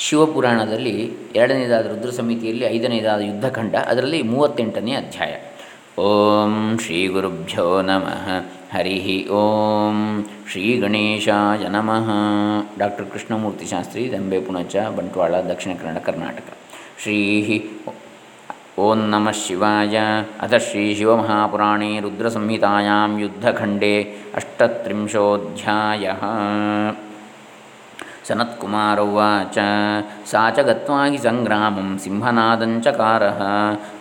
[0.00, 5.32] ಶಿವಪುರಾಣದಲ್ಲಿ ಎರಡನೇದಾದ ರುದ್ರ ಸಮಿತಿಯಲ್ಲಿ ಐದನೇದಾದ ಯುದ್ಧಖಂಡ, ಅದರಲ್ಲಿ ಮೂವತ್ತೆಂಟನೇ ಅಧ್ಯಾಯ.
[6.00, 8.26] ಓಂ ಶ್ರೀ ಗುರುಭ್ಯೋ ನಮಃ.
[8.74, 9.98] ಹರಿ ಓಂ
[10.50, 12.08] ಶ್ರೀ ಗಣೇಶಾಯ ನಮಃ.
[12.78, 16.48] ಡಾಕ್ಟರ್ ಕೃಷ್ಣಮೂರ್ತಿ ಶಾಸ್ತ್ರಿ, ದಂಬೆ ಪುಣಚ, ಬಂಟ್ವಾಳ, ದಕ್ಷಿಣ ಕನ್ನಡ, ಕರ್ನಾಟಕ.
[17.02, 17.18] ಶ್ರೀ
[18.78, 19.98] ಓಂ ನಮಃ ಶಿವಾಯ.
[20.40, 23.94] ಅಥ ಶ್ರೀ ಶಿವಮಹಾಪುರಾಣೇ ರುದ್ರಸಂಹಿತಾಯಾಂ ಯುದ್ಧಖಂಡೇ
[24.34, 26.06] ಅಷ್ಟತ್ರಿಂಶೋಧ್ಯಾಯ.
[28.30, 29.58] ಸನತ್ಕುಮಾರೌವಾಚ
[30.30, 33.22] ಸಾ ಚ ಗತ್ವಾ ಹಿ ಸಂಗ್ರಾಮಂ ಸಿಂಹನಾದಂಚಕಾರ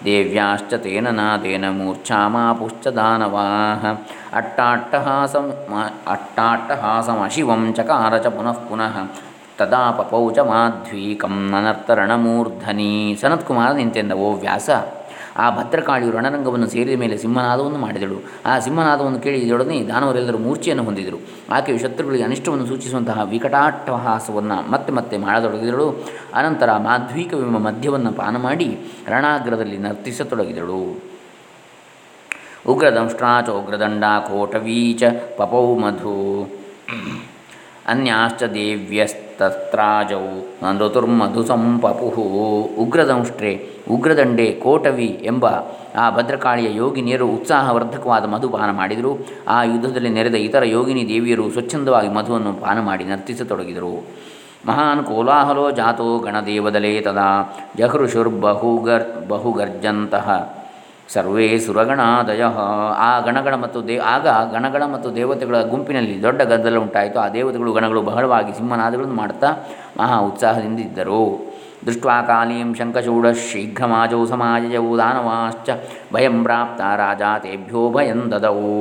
[0.06, 3.84] ದೇವ್ಯಾಶ್ಚ ತೇನ ನಾದೇನ ಮೂರ್ಛಾಮಾಪುಶ್ಚ ದಾನವಾಃ
[4.40, 5.48] ಅಟ್ಟಾಟ್ಟಹಾಸಂ
[6.14, 8.96] ಅಟ್ಟಾಟ್ಟಹಾಸಮಶಿವಂ ಚಕಾರ ಚ ಪುನಃ ಪುನಃ
[9.60, 12.92] ತದಾ ಪಪೌ ಚ ಮಾಧ್ವೀಕಂ ನನರ್ತರಣಮೂರ್ಧನಿ
[13.22, 14.70] ಸನತ್ಕುಮಾರ ನಿಂತೆಂದ ಓ ವ್ಯಾಸ
[15.40, 18.18] ಆ ಭದ್ರಕಾಳಿಯು ರಣರಂಗವನ್ನು ಸೇರಿದ ಮೇಲೆ ಸಿಂಹನಾದವನ್ನು ಮಾಡಿದಳು.
[18.46, 21.20] ಆ ಸಿಂಹನಾದವನ್ನು ಕೇಳಿದೊಡನೆ ದಾನವರೆಲ್ಲರೂ ಮೂರ್ಛೆಯನ್ನು ಹೊಂದಿದರು.
[21.50, 25.88] ಆಕೆಯು ಶತ್ರುಗಳಿಗೆ ಅನಿಷ್ಟವನ್ನು ಸೂಚಿಸುವಂತಹ ವಿಕಟಾಟ್ಟಹಾಸವನ್ನು ಮತ್ತೆ ಮತ್ತೆ ಮಾಡತೊಡಗಿದಳು.
[26.34, 28.70] ಅನಂತರ ಮಾಧ್ವೀಕವೆಂಬ ಮದ್ಯವನ್ನು ಪಾನ ಮಾಡಿ
[29.08, 30.82] ರಣಾಗ್ರದಲ್ಲಿ ನರ್ತಿಸತೊಡಗಿದಳು.
[32.68, 35.04] ಉಗ್ರದಂಷ್ಟ್ರಾಚ ಉಗ್ರದಂಡ ಕೋಟವೀಚ
[35.38, 36.16] ಪಪೌ ಮಧು.
[37.88, 39.29] ಅನ್ಯಾಶ್ಚ ದೇವ್ಯಸ್ತತ್ರಾಜೌ
[40.80, 42.08] ಋತುರ್ಮಧು ಸಂಪಪು
[42.84, 45.46] ಉಗ್ರದಂಷ್ಟ್ರೆ, ಉಗ್ರದಂಡೆ ಕೋಟವಿ ಎಂಬ
[45.96, 49.28] ಆ ಭದ್ರಕಾಳಿಯ ಯೋಗಿನಿಯರು ಉತ್ಸಾಹವರ್ಧಕವಾದ ಮಧುಪಾನ ಮಾಡಿದರು.
[49.48, 54.08] ಆ ಯುದ್ಧದಲ್ಲಿ ನೆರೆದ ಇತರ ಯೋಗಿನಿ ದೇವಿಯರು ಸ್ವಚ್ಛಂದವಾಗಿ ಮಧುವನ್ನು ಪಾನ ಮಾಡಿ ನರ್ತಿಸತೊಡಗಿದರು.
[54.66, 60.59] ಮಹಾನ್ ಕೋಲಾಹಲೋ ಜಾತೋ ಗಣದೇವದಲೇ ತದಾ ಜಹೃಷುರ್ಬಹುಗರ್ ಬಹುಗರ್ಜಂತಹ
[61.14, 62.44] ಸರ್ವೇ ಸುರಗಣಾದಯ.
[63.08, 67.20] ಆ ಗಣಗಳ ಮತ್ತು ದೇ, ಆಗ ಗಣಗಳ ಮತ್ತು ದೇವತೆಗಳ ಗುಂಪಿನಲ್ಲಿ ದೊಡ್ಡ ಗದ್ದಲ ಉಂಟಾಯಿತು.
[67.20, 69.52] ಆ ದೇವತೆಗಳು ಗಣಗಳು ಬಹಳವಾಗಿ ಸಿಂಹನಾದಗಳನ್ನು ಮಾಡ್ತಾ
[70.00, 71.24] ಮಹಾ ಉತ್ಸಾಹದಿಂದ ಇದ್ದರು.
[71.86, 75.70] ದೃಷ್ಟ್ವಾ ಕಾಲೀಂ ಶಂಕಚೂಡ ಶೀಘ್ರಮಾಜೌ ಸಮಾಜಯವು ದಾನವಾಶ್ಚ
[76.14, 78.74] ಭಯಂ ಪ್ರಾಪ್ತ ರಾಜ ತೇಭ್ಯೋ ಭಯಂ ದದವು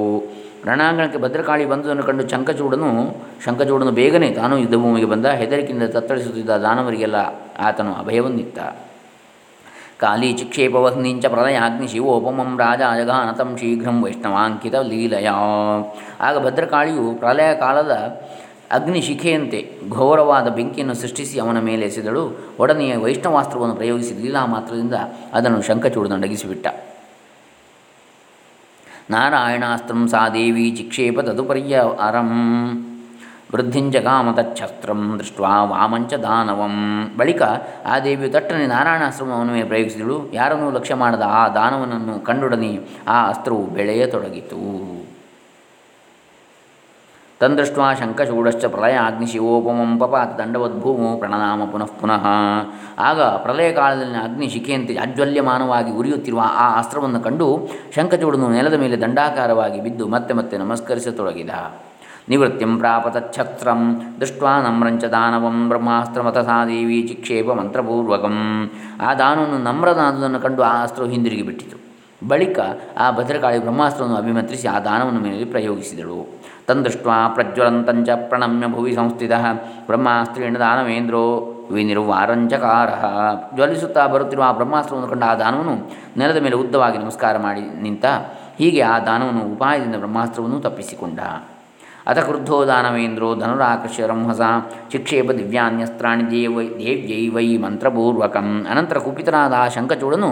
[0.69, 2.89] ರಣಾಂಗಣಕ್ಕೆ ಭದ್ರಕಾಳಿ ಬಂದುದನ್ನು ಕಂಡು ಶಂಕಚೂಡನು
[3.45, 7.19] ಶಂಕಚೂಡನು ಬೇಗನೆ ತಾನು ಯುದ್ಧಭೂಮಿಗೆ ಬಂದ, ಹೆದರಿಕೆಯಿಂದ ತತ್ತಳಿಸುತ್ತಿದ್ದ ದಾನವರಿಗೆಲ್ಲ
[7.59, 8.59] ಆತನು ಅಭಯವನ್ನಿತ್ತ.
[9.99, 15.29] ಕಾಲಿ ಚಿಕ್ಷೇಪವಹ್ನಿಂಚ ಪ್ರಲಯಾಗ್ನಿ ಶಿವೋಪಮಂ ರಾಜ ಅಜಘಾನತಂ ಶೀಘ್ರಂ ವೈಷ್ಣವಾಂಕಿತ ಲೀಲಯ
[16.21, 18.21] ಆಗ ಭದ್ರಕಾಳಿಯು ಪ್ರಳಯ ಕಾಲದ
[18.71, 22.25] ಅಗ್ನಿಶಿಖೆಯಂತೆ ಘೋರವಾದ ಬೆಂಕಿಯನ್ನು ಸೃಷ್ಟಿಸಿ ಅವನ ಮೇಲೆ ಎಸೆದಳು.
[22.59, 24.95] ಒಡನೆಯ ವೈಷ್ಣವಾಸ್ತ್ರವನ್ನು ಪ್ರಯೋಗಿಸಿ ಲೀಲಾ ಮಾತ್ರದಿಂದ
[25.33, 26.67] ಅದನ್ನು ಶಂಖಚೂಡನಡಗಿಸಿಬಿಟ್ಟ
[29.11, 32.31] ನಾರಾಯಣಾಸ್ತ್ರಂ ಸಾ ದೇವಿ ಚಿಕ್ಷೇಪ ತದುಪರ್ಯ ಅರಂ.
[33.55, 36.75] ವೃದ್ಧಿಂಚ ಕಾಮತಚ್ಛಸ್ತ್ರಂ ದೃಷ್ಟ ವಾಮಂಚ ದಾನವಂ.
[37.17, 37.43] ಬಳಿಕ
[37.87, 42.73] ಆ ದೇವಿಯು ತಟ್ಟನೆ ನಾರಾಯಣಾಶ್ರಮವನ್ನು ಪ್ರಯೋಗಿಸಿದಳು ಯಾರನ್ನೂ ಲಕ್ಷ್ಯ ಮಾಡದ ಆ ದಾನವನನ್ನು ಕಂಡೊಡನೆ
[43.09, 44.61] ಆ ಅಸ್ತ್ರವು ಬೆಳೆಯತೊಡಗಿತು
[47.41, 52.25] ತಂದೃಷ್ಟ ಶಂಕಚೂಡಶ್ಚ ಪ್ರಳಯ ಅಗ್ನಿಶಿವೋಪಮಂ ಪಪಾತ ದಂಡವದ್ಭೂಮೋ ಪ್ರಣನಾಮ ಪುನಃ ಪುನಃ.
[52.99, 60.07] ಆಗ ಪ್ರಳಯ ಕಾಲದಲ್ಲಿ ಅಗ್ನಿ ಶಿಖೆಯಂತೆ ಅಜ್ವಲ್ಯಮಾನವಾಗಿ ಉರಿಯುತ್ತಿರುವ ಆ ಅಸ್ತ್ರವನ್ನು ಕಂಡು ಶಂಕಚೂಡನು ನೆಲದ ಮೇಲೆ ದಂಡಾಕಾರವಾಗಿ ಬಿದ್ದು
[60.09, 61.51] ಮತ್ತೆ ಮತ್ತೆ ನಮಸ್ಕರಿಸತೊಡಗಿದ.
[62.31, 63.81] ನಿವೃತ್ತಿಂ ಪ್ರಾಪ ತಚ್ಛತ್ರಂ
[64.67, 68.37] ನಮ್ರಂಚ ದಾನವಂ ಬ್ರಹ್ಮಾಸ್ತ್ರಮತ ಸಾ ದೇವಿ ಚಿಕ್ಷೇಪ ಮಂತ್ರಪೂರ್ವಕಂ
[69.01, 71.77] ಆ ದಾನವನ್ನು ನಮ್ರನಾದುದನ್ನು ಕಂಡು ಆ ಅಸ್ತ್ರವು ಹಿಂದಿರುಗಿ ಬಿಟ್ಟಿತು.
[72.29, 72.59] ಬಳಿಕ
[72.99, 76.19] ಆ ಭದ್ರಕಾಳಿ ಬ್ರಹ್ಮಾಸ್ತ್ರವನ್ನು ಅಭಿಮಂತ್ರಿಸಿ ಆ ದಾನವನ್ನು ಮೇಲೆ ಪ್ರಯೋಗಿಸಿದಳು.
[76.69, 79.33] ತಂದೃಷ್ಟ ಪ್ರಜ್ವಲಂತಂಚ ಪ್ರಣಮ್ಯ ಭುವಿ ಸಂಸ್ಥಿತ
[79.87, 82.89] ಬ್ರಹ್ಮಾಸ್ತ್ರೇಣ ದಾನವೇಂದ್ರೋ ವಿನಿರ್ವಾರಂಚಕಾರ।
[83.55, 85.77] ಜ್ವಲಿಸುತ್ತಾ ಬರುತ್ತಿರುವ ಆ ಬ್ರಹ್ಮಾಸ್ತ್ರವನ್ನು ಕಂಡ ಆ ದಾನವನ್ನು
[86.17, 88.05] ನೆಲದ ಮೇಲೆ ಉದ್ದವಾಗಿ ನಮಸ್ಕಾರ ಮಾಡಿ ನಿಂತ
[88.59, 91.21] ಹೀಗೆ ಆ ದಾನವನ್ನು ಉಪಾಯದಿಂದ ಬ್ರಹ್ಮಾಸ್ತ್ರವನ್ನು ತಪ್ಪಿಸಿಕೊಂಡ.
[92.11, 94.41] ಅಥ ಕ್ರುದ್ಧೋ ದಾನವೇಂದ್ರೋ ಧನುರಾಕರ್ಷ್ಯ ರಂಹಸ
[94.93, 100.31] ಶಿಕ್ಷೇಪ ದಿವ್ಯಾನ್ಯಸ್ತ್ರಾಣಿ ದೇವೈ ದೇವ್ಯೈ ವೈ ಮಂತ್ರಪೂರ್ವಕಂ ಅನಂತರ ಕುಪಿತನಾದ ಆ ಶಂಕಚೂಡನು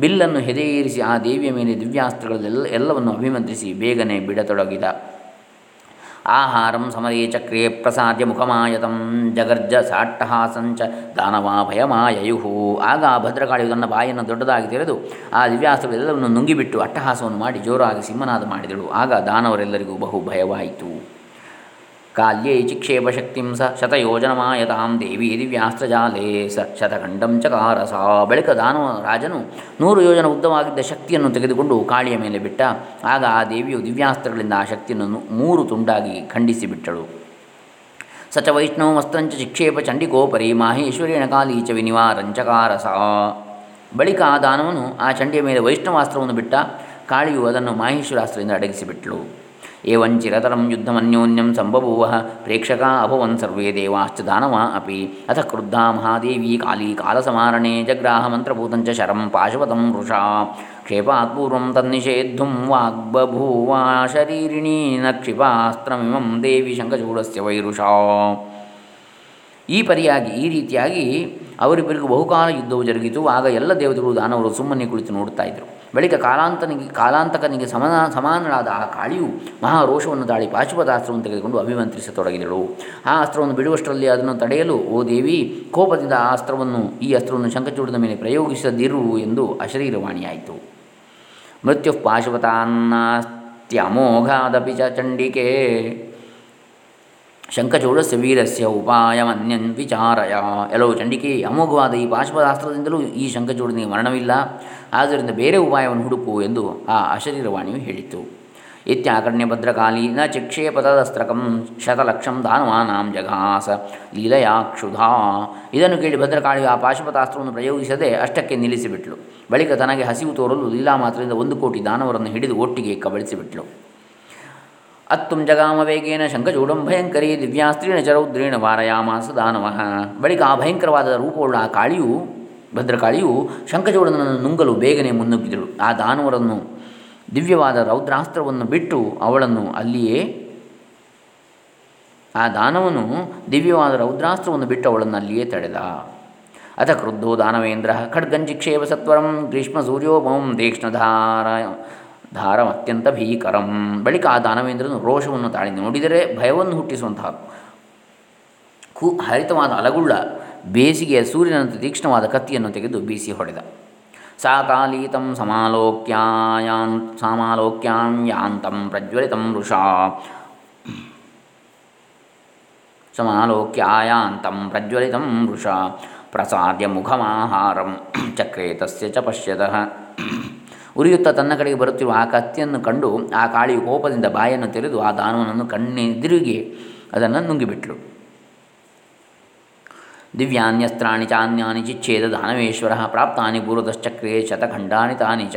[0.00, 4.84] ಬಿಲ್ಲನ್ನು ಹೆದೆಯೇರಿಸಿ ಆ ದೇವಿಯ ಮೇಲೆ ದಿವ್ಯಾಸ್ತ್ರಗಳೆಲ್ಲ ಎಲ್ಲವನ್ನು ಅಭಿಮಂತ್ರಿಸಿ ಬೇಗನೆ ಬಿಡತೊಡಗಿದ.
[6.38, 8.96] ಆಹಾರಂ ಸಮರೇ ಚಕ್ರೇ ಪ್ರಸಾದ್ಯ ಮುಖಮಾಯತಂ,
[9.36, 10.80] ಜಗರ್ಜ ಸಾಟ್ಟಹಾಸಂಚ
[11.16, 14.96] ದಾನವಾ ಭಯಮಾಯಯುಹು ಆಗ ಆ ಭದ್ರಕಾಳಿಯು ತನ್ನ ಬಾಯನ್ನು ದೊಡ್ಡದಾಗಿ ತೆರೆದು
[15.32, 18.88] ಆ ದಿವ್ಯಾಸ್ತ್ರಗಳೆಲ್ಲವನ್ನು ನುಂಗಿಬಿಟ್ಟು ಅಟ್ಟಹಾಸವನ್ನು ಮಾಡಿ ಜೋರಾಗಿ ಸಿಂಹನಾದ ಮಾಡಿದಳು.
[19.02, 21.17] ಆಗ ದಾನವರೆಲ್ಲರಿಗೂ ಬಹು ಭಯವಾಯಿತು.
[22.18, 29.38] ಕಾಲ್ಯೇ ಚಿಕ್ಷೇಪ ಶಕ್ತಿಂ ಸ ಶತಯೋಜನಮಾಯತಾಂ ದೇವಿ ದಿವ್ಯಾಸ್ತ್ರಜಾಲೇ ಸ ಶತಖಂಡಂ ಚಕಾರ ಸಾ ಬಳಿಕ ದಾನವ ರಾಜನು
[29.80, 32.60] ನೂರು ಯೋಜನ ಉದ್ದವಾಗಿದ್ದ ಶಕ್ತಿಯನ್ನು ತೆಗೆದುಕೊಂಡು ಕಾಳಿಯ ಮೇಲೆ ಬಿಟ್ಟ.
[33.12, 37.04] ಆಗ ಆ ದೇವಿಯು ದಿವ್ಯಾಸ್ತ್ರಗಳಿಂದ ಆ ಶಕ್ತಿಯನ್ನು ಮೂರು ತುಂಡಾಗಿ ಖಂಡಿಸಿಬಿಟ್ಟಳು.
[38.34, 41.24] ಸ ಚ ವೈಷ್ಣವಸ್ತ್ರಂಚ ಚಿಕ್ಷೇಪ ಚಂಡಿಕೋಪರಿ ಮಾಹೇಶ್ವರೇಣ
[41.68, 42.92] ಚ ವಿನಿವಾರಂಚಕಾರ ಸಾ
[43.96, 46.54] ಬಳಿಕ ಆ ದಾನವನು ಆ ಚಂಡಿಯ ಮೇಲೆ ವೈಷ್ಣವಾಸ್ತ್ರವನ್ನು ಬಿಟ್ಟ.
[47.08, 49.18] ಕಾಳಿಯು ಅದನ್ನು ಮಾಹೇಶ್ವರಾಸ್ತ್ರದಿಂದ ಅಡಗಿಸಿಬಿಟ್ಟಳು
[51.54, 52.04] ಸಂಬಭೂವ
[52.44, 54.98] ಪ್ರೇಕ್ಷಕಾ ಅಭವನ್ ಸರ್ವೇ ದೇವಾಶ್ಚ ದಾನವಾ ಅಪಿ
[55.30, 60.20] ಅಥ ಕ್ರುದ್ಧಾ ಮಹಾದೇವಿ ಕಾಲಿ ಕಾಲಸಮಾರಣೆ ಜಗ್ರಾಹ ಮಂತ್ರಭೂತಂಚ ಶರಂ ಪಾಶವತಂ ವೃಷಾ
[60.84, 67.90] ಕ್ಷೇಪಾತ್ ಪೂರ್ವಂ ತನ್ನಿಷೇದ್ಧುಂ ವಾಗ್ಬಭೂವಾ ಶರೀರಿಣೀ ನ ಕ್ಷಿಪಾಸ್ತ್ರಮಿಮಂ ದೇವಿ ಶಂಖಚೂಡಸ್ಯ ವೈರುಷಾ
[69.68, 71.04] ಈ ಪರಿಯಾಗಿ ಈ ರೀತಿಯಾಗಿ
[71.60, 73.26] ಅವರಿಬ್ಬರಿಗೂ ಬಹುಕಾಲ ಯುದ್ಧವು ಜರುಗಿತು.
[73.26, 75.78] ಆಗ ಎಲ್ಲ ದೇವತೆಗಳು ದಾನವರು ಸುಮ್ಮನೆ ಕುಳಿತು ನೋಡುತ್ತಾ ಇದ್ದರು.
[75.94, 79.26] ಬಳಿಕ ಕಾಲಾಂತನಿಗೆ, ಕಾಲಾಂತಕನಿಗೆ ಸಮಾನ, ಸಮಾನಳಾದ ಆ ಕಾಳಿಯು
[79.62, 82.76] ಮಹಾ ರೋಷವನ್ನು ದಾಳಿ ಪಾಶುಪದ ಅಸ್ತ್ರವನ್ನು ತೆಗೆದುಕೊಂಡು ಅಭಿಮಂತ್ರಿಸತೊಡಗಿದಳು.
[83.06, 89.18] ಆ ಅಸ್ತ್ರವನ್ನು ಬಿಡುವಷ್ಟರಲ್ಲಿ ಅದನ್ನು ತಡೆಯಲು, ಓ ದೇವಿ, ಕೋಪದಿಂದ ಆ ಅಸ್ತ್ರವನ್ನು, ಈ ಅಸ್ತ್ರವನ್ನು ಶಂಕಚೂಡದ ಮೇಲೆ ಪ್ರಯೋಗಿಸದಿರು
[89.18, 90.78] ಎಂದು ಅಶರೀರವಾಣಿಯಾಯಿತು.
[91.66, 96.07] ಮೃತ್ಯು ಪಾಶುಪತಾನ್ನಾಸ್ತ್ಯಮೋಘಾದಪಿ ಚ ಚಂಡಿಕೆ
[97.54, 100.34] ಶಂಖಚೂಡಸ್ಯ ವೀರಸ್ಯ ಉಪಾಯವನ್ಯನ್ ವಿಚಾರಯ
[100.72, 104.32] ಎಲ್ಲೋ ಚಂಡಿಕೆ ಅಮೋಘವಾದ ಈ ಪಾಶುಪದಾಸ್ತ್ರದಿಂದಲೂ ಈ ಶಂಖಚೂಡನಿಗೆ ಮರಣವಿಲ್ಲ.
[104.92, 108.20] ಆದ್ದರಿಂದ ಬೇರೆ ಉಪಾಯವನ್ನು ಹುಡುಕು ಎಂದು ಆ ಅಶರೀರವಾಣಿಯು ಹೇಳಿತು.
[108.86, 111.40] ಇತ್ಯಾಕರ್ಣ್ಯ ಭದ್ರಕಾಲೀನ ನ ಚಿಕ್ಷೇಪತದಸ್ತ್ರಕಂ
[111.84, 113.68] ಶತಲಕ್ಷಂ ದಾನವಾನಾಂ ಜಘಾಸ
[114.14, 115.10] ಲೀಲಯಾಕ್ಷುಧಾ
[115.74, 119.18] ಇದನ್ನು ಕೇಳಿ ಭದ್ರಕಾಳಿಯು ಆ ಪಾಶುಪತಾಸ್ತ್ರವನ್ನು ಪ್ರಯೋಗಿಸದೆ ಅಷ್ಟಕ್ಕೆ ನಿಲ್ಲಿಸಿಬಿಟ್ಲು.
[119.52, 123.87] ಬಳಿಕ ತನಗೆ ಹಸಿವು ತೋರಲು ಲೀಲಾ ಮಾತ್ರದಿಂದ ಒಂದು ಕೋಟಿ ದಾನವರನ್ನು ಹಿಡಿದು ಒಟ್ಟಿಗೆ ಕಬಳಿಸಿಬಿಟ್ಲು.
[125.10, 129.78] ಅತ್ತುಂ ಜಗಾಮ ವೇಗೇನ ಶಂಖಚೂಡಂ ಭಯಂಕರಿ ದಿವ್ಯಾಸ್ತ್ರೀಣ ಚರೌದ್ರೇಣ ವಾರಯಾಮಾಸ ದಾನವಃ
[130.20, 132.26] ಬಳಿಕ ಆ ಭಯಂಕರವಾದ ರೂಪವುಳ್ಳ ಆ ಕಾಳಿಯು,
[132.74, 135.66] ಭದ್ರಕಾಳಿಯು ಶಂಖಚೂಡನನ್ನು ನುಂಗಲು ಬೇಗನೆ ಮುನ್ನುಗ್ಗಿದಳು.
[135.80, 136.58] ಆ ದಾನವರನ್ನು,
[137.34, 140.20] ದಿವ್ಯವಾದ ರೌದ್ರಾಸ್ತ್ರವನ್ನು ಬಿಟ್ಟು ಅವಳನ್ನು ಅಲ್ಲಿಯೇ,
[142.36, 143.04] ಆ ದಾನವನು
[143.52, 145.76] ದಿವ್ಯವಾದ ರೌದ್ರಾಸ್ತ್ರವನ್ನು ಬಿಟ್ಟು ಅವಳನ್ನು ಅಲ್ಲಿಯೇ ತಡೆದ.
[146.78, 151.46] ಅಥ ಕ್ರುದ್ಧೋ ದಾನವೇಂದ್ರ ಖಡ್ಗಂಜಿಕ್ಷೇಪ ಸತ್ವರಂ, ಗ್ರೀಷ್ಮ ಸೂರ್ಯೋಪಮಂ ತೀಕ್ಷ್ಣಧಾರ
[152.34, 153.68] ಧಾರಂ ಅತ್ಯಂತ ಭೀಕರಂ.
[154.04, 157.48] ಬಳಿಕ ಆ ದಾನವೇಂದ್ರನು ರೋಷವನ್ನು ತಾಳಿ ನೋಡಿದರೆ ಭಯವನ್ನು ಹುಟ್ಟಿಸುವಂತಹ
[158.94, 160.12] ಕು ಹರಿತವಾದ ಅಲಗುಳ್ಳ
[160.66, 163.58] ಬೇಸಿಗೆಯ ಸೂರ್ಯನಂತೆ ತೀಕ್ಷ್ಣವಾದ ಕತ್ತಿಯನ್ನು ತೆಗೆದು ಬೀಸಿ ಹೊಡೆದ.
[164.38, 169.82] ಸಾ ಸಮಾಲೋಕ್ಯಾಂ ಸಮಾಲೋಕ್ಯಾಯಾನ್ ಸಮಾಲೋಕ್ಯಾಂ ಯಾಂತಂ ಪ್ರಜ್ವಲಿತಂ ವೃಷಾ.
[173.16, 175.76] ಸಮಾಲೋಕ್ಯಾಯಾಂತಂ ಪ್ರಜ್ವಲಿತಂ ವೃಷಾ.
[176.32, 177.98] ಪ್ರಸಾದ್ಯ ಮುಖಮಾಹಾರಂ
[178.36, 179.74] ಚಕ್ರೇತಸ್ಯ ಚ ಪಶ್ಯತಃ.
[180.98, 186.74] ಉರಿಯುತ್ತಾ ತನ್ನ ಕಡೆಗೆ ಬರುತ್ತಿರುವ ಆ ಕತ್ತಿಯನ್ನು ಕಂಡು ಆ ಕಾಳಿಯು ಕೋಪದಿಂದ ಬಾಯನ್ನು ತೆರೆದು ಆ ದಾನವನನ್ನು ಕಣ್ಣೆದಿರುಗಿ
[187.12, 188.18] ಅದನ್ನು ನುಂಗಿಬಿಟ್ಲು.
[190.38, 195.56] ದಿವ್ಯಾನ್ಯಸ್ತ್ರಾಣಿ ಚಾನ್ಯಾನಿ ಚಿಚ್ಛೇದ ದಾನವೇಶ್ವರ ಪ್ರಾಪ್ತಾನಿ ಪೂರ್ವದಶ್ಚಕ್ರೆ ಶತಖಂಡಾನಿ ತಾನಿ ಚ.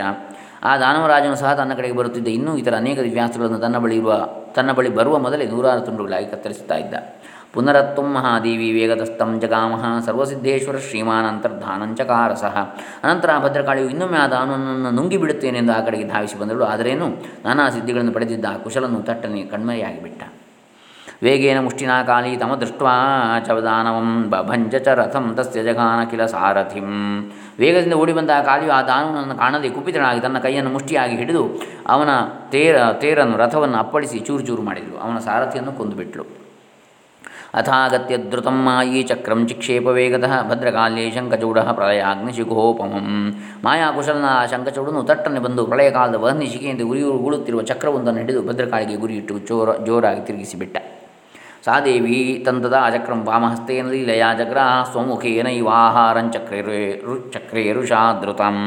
[0.64, 4.90] ಆ ದಾನವರಾಜನು ಸಹ ತನ್ನ ಕಡೆಗೆ ಬರುತ್ತಿದ್ದ ಇನ್ನೂ ಇತರ ಅನೇಕ ದಿವ್ಯಾಸ್ತ್ರಗಳನ್ನು ತನ್ನ ಬಳಿ ಇರುವ ತನ್ನ ಬಳಿ
[4.90, 6.94] ಬರುವ ಮೊದಲೇ ನೂರಾರು ತುಂಡುಗಳಾಗಿ ಕತ್ತರಿಸುತ್ತಾ ಇದ್ದ.
[7.54, 15.82] ಪುನರತ್ವಂ ಮಹಾದೇವಿ ವೇಗದಸ್ತಂ ಜಗಾಮಹ ಸರ್ವಸಿದ್ಧೇಶ್ವರ ಶ್ರೀಮಾನ್ ಅಂತರ್ಧಾನಂಚಕಾರ ಸಹ ಅನಂತರ ಭದ್ರಕಾಳಿಯು ಇನ್ನೊಮ್ಮೆ ಆ ದಾನವನ್ನು ನುಂಗಿಬಿಡುತ್ತೇನೆಂದು ಆ
[15.82, 16.64] ಕಡೆಗೆ ಧಾವಿಸಿ ಬಂದಳು.
[16.64, 17.08] ಆದರೇನು?
[17.46, 20.24] ನಾನಾ ಸಿದ್ಧಿಗಳನ್ನು ಪಡೆದಿದ್ದ ಆ ಕುಶಲನ್ನು ತಟ್ಟನೆ ಕಣ್ಮರೆಯಾಗಿಬಿಟ್ಟ.
[21.24, 22.94] ವೇಗೇನ ಮುಷ್ಟಿನಾ ಕಾಲಿ ತಮ ದೃಷ್ಟ್ವಾ
[23.48, 27.20] ಚವದಾನವಂ ಬಭಂಜ ಚ ರಥಂ ತಸ್ಯ ಜಗಾನ ಕಿಲ ಸಾರಥಿಂ.
[27.60, 32.10] ವೇಗದಿಂದ ಓಡಿ ಬಂದ ಆ ಕಾಲಿಯು ಆ ದಾನವನನ್ನು ಕಾಣದೆ ಕುಪಿತನಾಗಿ ತನ್ನ ಕೈಯನ್ನು ಮುಷ್ಟಿಯಾಗಿ ಹಿಡಿದು ಅವನ
[32.50, 34.98] ತೇರ ತೇರನ್ನು ರಥವನ್ನು ಅಪ್ಪಳಿಸಿ ಚೂರು ಚೂರು ಮಾಡಿದಳು.
[34.98, 36.41] ಅವನ ಸಾರಥಿಯನ್ನು ಕೊಂದುಬಿಟ್ಲು.
[37.54, 43.08] ಅಥಾಗತ್ಯ ಧೃತಂ ಮಾಯೀ ಚಕ್ರಂ ಚಿಕ್ಷೇಪ ವೇಗತಃ ಭದ್ರಕಾಲ್ಯೇ ಶಂಖಚೂಡ ಪ್ರಳಯಾಗ್ನಿಶಿಖೋಪಮಂ
[43.64, 49.40] ಮಾಯಾಕುಶಲನ ಆ ಶಂಖಚೂಡನು ತಟ್ಟನೆ ಬಂದು ಪ್ರಳಯಕಾಲದ ಕಾಲದ ವಹ್ನಿ ಶಿಖೆಯಿಂದ ಉರಿ ಉಗುಳುತ್ತಿರುವ ಚಕ್ರವೊಂದನ್ನು ಹಿಡಿದು ಭದ್ರಕಾಳಿಗೆ ಗುರಿಯಿಟ್ಟು
[49.40, 50.78] ಜೋರ ಜೋರಾಗಿ ತಿರುಗಿಸಿಬಿಟ್ಟ.
[51.66, 54.58] ಸಾ ದೇವಿ ತಂತದ ಚಕ್ರಂ ವಾಮಹಸ್ತೇನ ಲೀಲಯಾ ಜಗ್ರ
[54.92, 58.58] ಸ್ವಮುಖೇನ ಇವಾಹಾರಂ ಚಕ್ರೇ ಚಕ್ರೇರುಷಾ ಧೃತಂ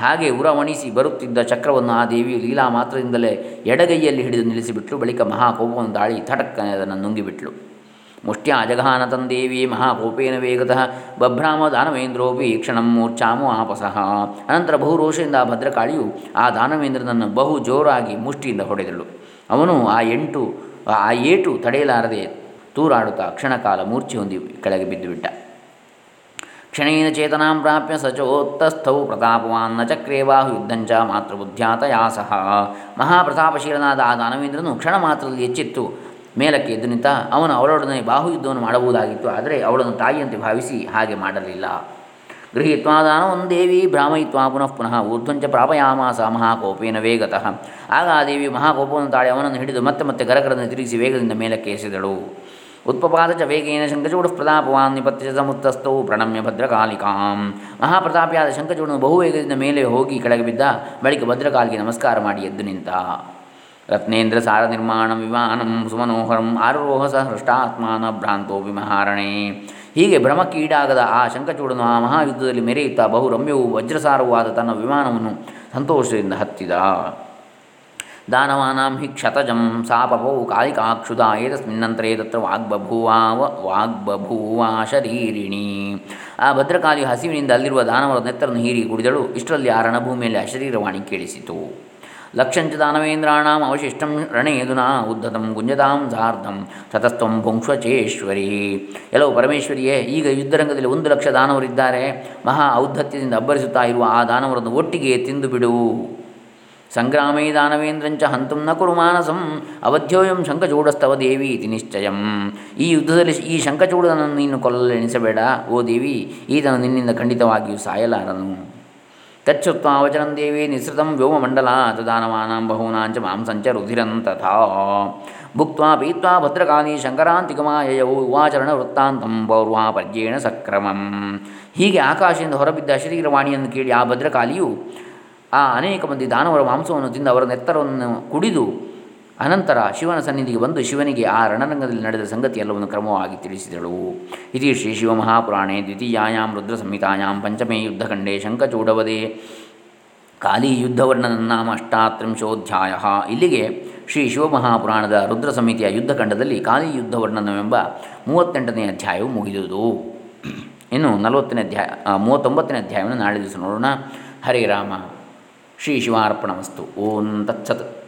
[0.00, 3.34] ಹಾಗೆ ಉರವಣಿಸಿ ಬರುತ್ತಿದ್ದ ಚಕ್ರವನ್ನು ಆ ದೇವಿಯು ಲೀಲಾ ಮಾತ್ರದಿಂದಲೇ
[3.66, 4.98] ಎಡಗೈಯಲ್ಲಿ ಹಿಡಿದು ನಿಲ್ಲಿಸಿಬಿಟ್ಲು.
[4.98, 6.18] ಬಳಿಕ ಮಹಾಕೋಪವನ್ನು ದಾಳಿ
[6.72, 7.71] ಅದನ್ನು ನುಂಗಿಬಿಟ್ಲು.
[8.24, 10.80] ಮುಷ್ಟ್ಯಾ ಜಘಾನ ದೇವಿ ಮಹಾಕೋಪೇನ ವೇಗತಃ
[11.18, 13.96] ಬಭ್ರಾಮ ದಾನವೇಂದ್ರೋಪಿ ಕ್ಷಣಂ ಮೂರ್ಛಾಮು ಆಪಸಃ.
[14.48, 16.04] ಅನಂತರ ಬಹುರೋಷದಿಂದ ಆ ಭದ್ರಕಾಳಿಯು
[16.36, 19.06] ಆ ದಾನವೇಂದ್ರನನ್ನು ಬಹು ಜೋರಾಗಿ ಮುಷ್ಟಿಯಿಂದ ಹೊಡೆದಳು.
[19.50, 20.54] ಅವನು ಆ ಎಂಟು,
[20.88, 22.42] ಆ ಏಟು ತಡೆಯಲಾರದೆ
[22.74, 25.26] ತೂರಾಡುತ್ತಾ ಕ್ಷಣಕಾಲ ಮೂರ್ಛೆ ಹೊಂದಿ ಕೆಳಗೆ ಬಿದ್ದುಬಿಟ್ಟ.
[26.70, 32.32] ಕ್ಷಣೇನ ಚೇತನಾಂ ಪ್ರಾಪ್ಯ ಸಚೋತ್ತಸ್ಥೌ ಪ್ರತಾಪವಾನ್ನ ಚಕ್ರೇ ಬಾಹು ಯುದ್ಧಂಚ ಮಾತೃಬುದ್ಧ್ಯಾತಯಾ ಸಹ
[32.98, 36.11] ಮಹಾಪ್ರತಾಪಶೀಲನಾದ ಆ ದಾನವೇಂದ್ರನು ಕ್ಷಣ ಮಾತ್ರದಲ್ಲಿ ಎಚ್ಚೆತ್ತು.
[36.38, 41.66] ಮೇಲಕ್ಕೆ ಎದ್ದು ನಿಂತ, ಅವನು ಅವಳೊಡನೆ ಬಾಹುಯುದ್ಧವನ್ನು ಮಾಡಬಹುದಾಗಿತ್ತು, ಆದರೆ ಅವಳನ್ನು ತಾಯಿಯಂತೆ ಭಾವಿಸಿ ಹಾಗೆ ಮಾಡಲಿಲ್ಲ.
[42.54, 47.44] ಗೃಹೀತ್ವಾ ದಾನವನ್ ದೇವಿ ಭ್ರಾಮಯಿತ್ವಾ ಪುನಃ ಪುನಃ ಊರ್ಧ್ವಂಚ ಪ್ರಾಪಯಾಮಾಸ ಮಹಾಕೋಪೇನ ವೇಗತಃ.
[47.90, 52.14] ಆಗ ಆ ದೇವಿ ಮಹಾಕೋಪವನ್ನು ತಾಳೆ ಅವನನ್ನು ಹಿಡಿದು ಮತ್ತೆ ಮತ್ತೆ ಗರಗರನ್ನು ತಿರುಗಿಸಿ ವೇಗದಿಂದ ಮೇಲಕ್ಕೆ ಎಸೆದಳು.
[52.90, 57.40] ಉತ್ಪಪಾದ ಚ ವೇಗೇನ ಶಂಕಚೂಡ ಪ್ರತಾಪವಾನ್ ನಿಪತ್ಯ ಸಮುತ್ತಸ್ಥವು ಪ್ರಣಮ್ಯ ಭದ್ರಕಾಲಿಕಾಂ.
[57.82, 60.62] ಮಹಾಪ್ರತಾಪಿಯಾದ ಶಂಕಚೂಡನು ಬಹುವೇಗದಿಂದ ಮೇಲೆ ಹೋಗಿ ಕೆಳಗೆ ಬಿದ್ದ,
[61.04, 62.88] ಬಳಿಕ ಭದ್ರಕಾಲಿಗೆ ನಮಸ್ಕಾರ ಮಾಡಿ ಎದ್ದು ನಿಂತ.
[63.88, 69.50] ರತ್ನೇಂದ್ರ ಸಾರ ನಿರ್ಮಾಣ ವಿಮಾನಂ ಸುಮನೋಹರಂ ಆರೋಹ ಸಹ ಹೃಷ್ಟಾತ್ಮಾನ ಭ್ರಾಂತೋ ವಿಮಹಾರಣೆ
[69.96, 75.32] ಹೀಗೆ ಭ್ರಮಕ್ಕೀಡಾಗದ ಆ ಶಂಕಚೂಡನು ಆ ಮಹಾಯುದ್ಧದಲ್ಲಿ ಮೆರೆಯುತ್ತಾ ಬಹು ರಮ್ಯವು ವಜ್ರಸಾರವಾದ ತನ್ನ ವಿಮಾನವನ್ನು
[75.74, 76.70] ಸಂತೋಷದಿಂದ ಹತ್ತಿದ.
[78.32, 85.94] ದಾನವಾನಾಂ ಹಿ ಕ್ಷತಜಂ ಸಾಪಪೌ ಕಾಲಿಕಾಕ್ಷುದ ಏತಸ್ಮಿನ್ನಂತರೇ ತತ್ರ ವಾಗ್ಬಭೂವಾವ ವಾಗ್ಬಭೂವಾ ಶರೀರಿಣಿ.
[86.38, 89.28] ಆ ಭದ್ರಕಾಲಿಯು ಹಸಿವಿನಿಂದ ಅಲ್ಲಿರುವ ದಾನವರ ನೆತ್ತರನ್ನು ಹೀರಿ ಕುಡಿದಳು.
[89.28, 91.91] ಇಷ್ಟರಲ್ಲಿ ಆ ರಣಭೂಮಿಯಲ್ಲಿ ಅಶರೀರವಾಣಿ ಕೇಳಿಸಿತು.
[92.40, 96.56] ಲಕ್ಷಂಚ ದಾನವೇಂದ್ರಾಣಾಂ ಅವಶಿಷ್ಟಂ ರಣೇದುನಾ ಉದ್ಧತಂ ಗುಂಜತಾಂ ಸಾರ್ಧಂ
[96.92, 98.48] ತತಸ್ತ್ವಂ ಪುಂಕ್ಷಚೇಶ್ವರಿ
[99.14, 102.04] ಎಲ್ಲೋ ಪರಮೇಶ್ವರಿಯೇ, ಈಗ ಯುದ್ಧರಂಗದಲ್ಲಿ ಒಂದು ಲಕ್ಷ ದಾನವರಿದ್ದಾರೆ.
[102.46, 105.74] ಮಹಾ ಔದ್ಧತ್ಯದಿಂದ ಅಬ್ಬರಿಸುತ್ತಾ ಇರುವ ಆ ದಾನವರನ್ನು ಒಟ್ಟಿಗೆ ತಿಂದು ಬಿಡು.
[106.94, 109.38] ಸಂಗ್ರಾಮೇ ದಾನವೇಂದ್ರಂಚ ಹಂತಂ ನ ಕುರು ಮಾನಸಂ
[109.88, 112.18] ಅವಧ್ಯೋಯಂ ಶಂಖಚೂಡಸ್ತವ ದೇವಿ ಇತಿ ನಿಶ್ಚಯಂ.
[112.78, 115.38] ಈ ಯುದ್ಧದಲ್ಲಿ ಈ ಶಂಖಚೂಡನನ್ನು ನೀನು ಕೊಲ್ಲಲೆಣಿಸಬೇಡ.
[115.70, 116.16] ಓ ದೇವಿ,
[116.48, 118.50] ಈತನು ನಿನ್ನಿಂದ ಖಂಡಿತವಾಗಿಯೂ ಸಾಯಲಾರನು.
[119.46, 121.68] ತಚ್ಚುತ್ವಾ ವಚನಂ ದೇವಿ ನಿಸೃತಂ ವ್ಯೋಮಮಂಡಲ
[122.00, 124.52] ದಾನವಾಂ ಬಹೂನಾಂಚ ಮಾಂಸಂಚ ರುಧಿರಂ ತಥಾ
[125.56, 131.00] ಭುಕ್ತ್ವಾ ಪೀತ್ವಾ ಭದ್ರಕಾಲಿ ಶಂಕರಾಂತಿಕಮಾಯಯೌ ಉವಾಚರಣ ವೃತ್ತಾಂತಂ ಪೌರ್ವಾಪರ್ಯೇಣ ಸಕ್ರಮಂ
[131.76, 134.68] ಹೀಗೆ ಆಕಾಶದಿಂದ ಹೊರಬಿದ್ದ ಶರೀರವಾಣಿಯನ್ನು ಕೇಳಿ ಆ ಭದ್ರಕಾಲಿಯು
[135.52, 138.64] ಆ ಅನೇಕ ಮಂದಿ ದಾನವರ ಮಾಂಸವನ್ನು ತಿಂದು ಅವರ ನೆತ್ತರವನ್ನು ಕುಡಿದು
[139.42, 144.14] ಅನಂತರ ಶಿವನ ಸನ್ನಿಧಿಗೆ ಬಂದು ಶಿವನಿಗೆ ಆ ರಣರಂಗದಲ್ಲಿ ನಡೆದ ಸಂಗತಿ ಎಲ್ಲವನ್ನು ಕ್ರಮವಾಗಿ ತಿಳಿಸಿದಳು.
[144.54, 149.20] ಇತಿ ಶ್ರೀ ಶಿವಮಹಾಪುರಾಣೇ ದ್ವಿತೀಯಾಂ ರುದ್ರ ಸಂಹಿತಾಯಾಂ ಪಂಚಮೇ ಯುದ್ಧಖಂಡೇ ಶಂಖಚೂಡವದೆ.
[150.38, 152.92] ಕಾಲಿ ಯುದ್ಧವರ್ಣನಾಮ ಅಷ್ಟಾತ್ರಿಂಶೋಧ್ಯಾಯ
[153.30, 157.76] ಇಲ್ಲಿಗೆ ಶ್ರೀ ಶಿವಮಹಾಪುರಾಣದ ರುದ್ರ ಸಮಿತಿಯ ಯುದ್ಧಖಂಡದಲ್ಲಿ ಕಾಲಿ ಯುದ್ಧವರ್ಣನವೆಂಬ
[158.28, 160.12] ಮೂವತ್ತೆಂಟನೇ ಅಧ್ಯಾಯವು ಮುಗಿದುದು.
[160.92, 163.84] ಇನ್ನು ನಲವತ್ತನೇ ಅಧ್ಯಾಯ ಮೂವತ್ತೊಂಬತ್ತನೇ ಅಧ್ಯಾಯವನ್ನು ನಾಳೆ ದಿವಸ ನೋಡೋಣ.
[164.44, 164.92] ಹರೇ ರಾಮ.
[165.78, 167.00] ಶ್ರೀ ಶಿವಾರ್ಪಣಮಸ್ತು.
[167.00, 168.01] ಓಂ ತತ್ಸತ್.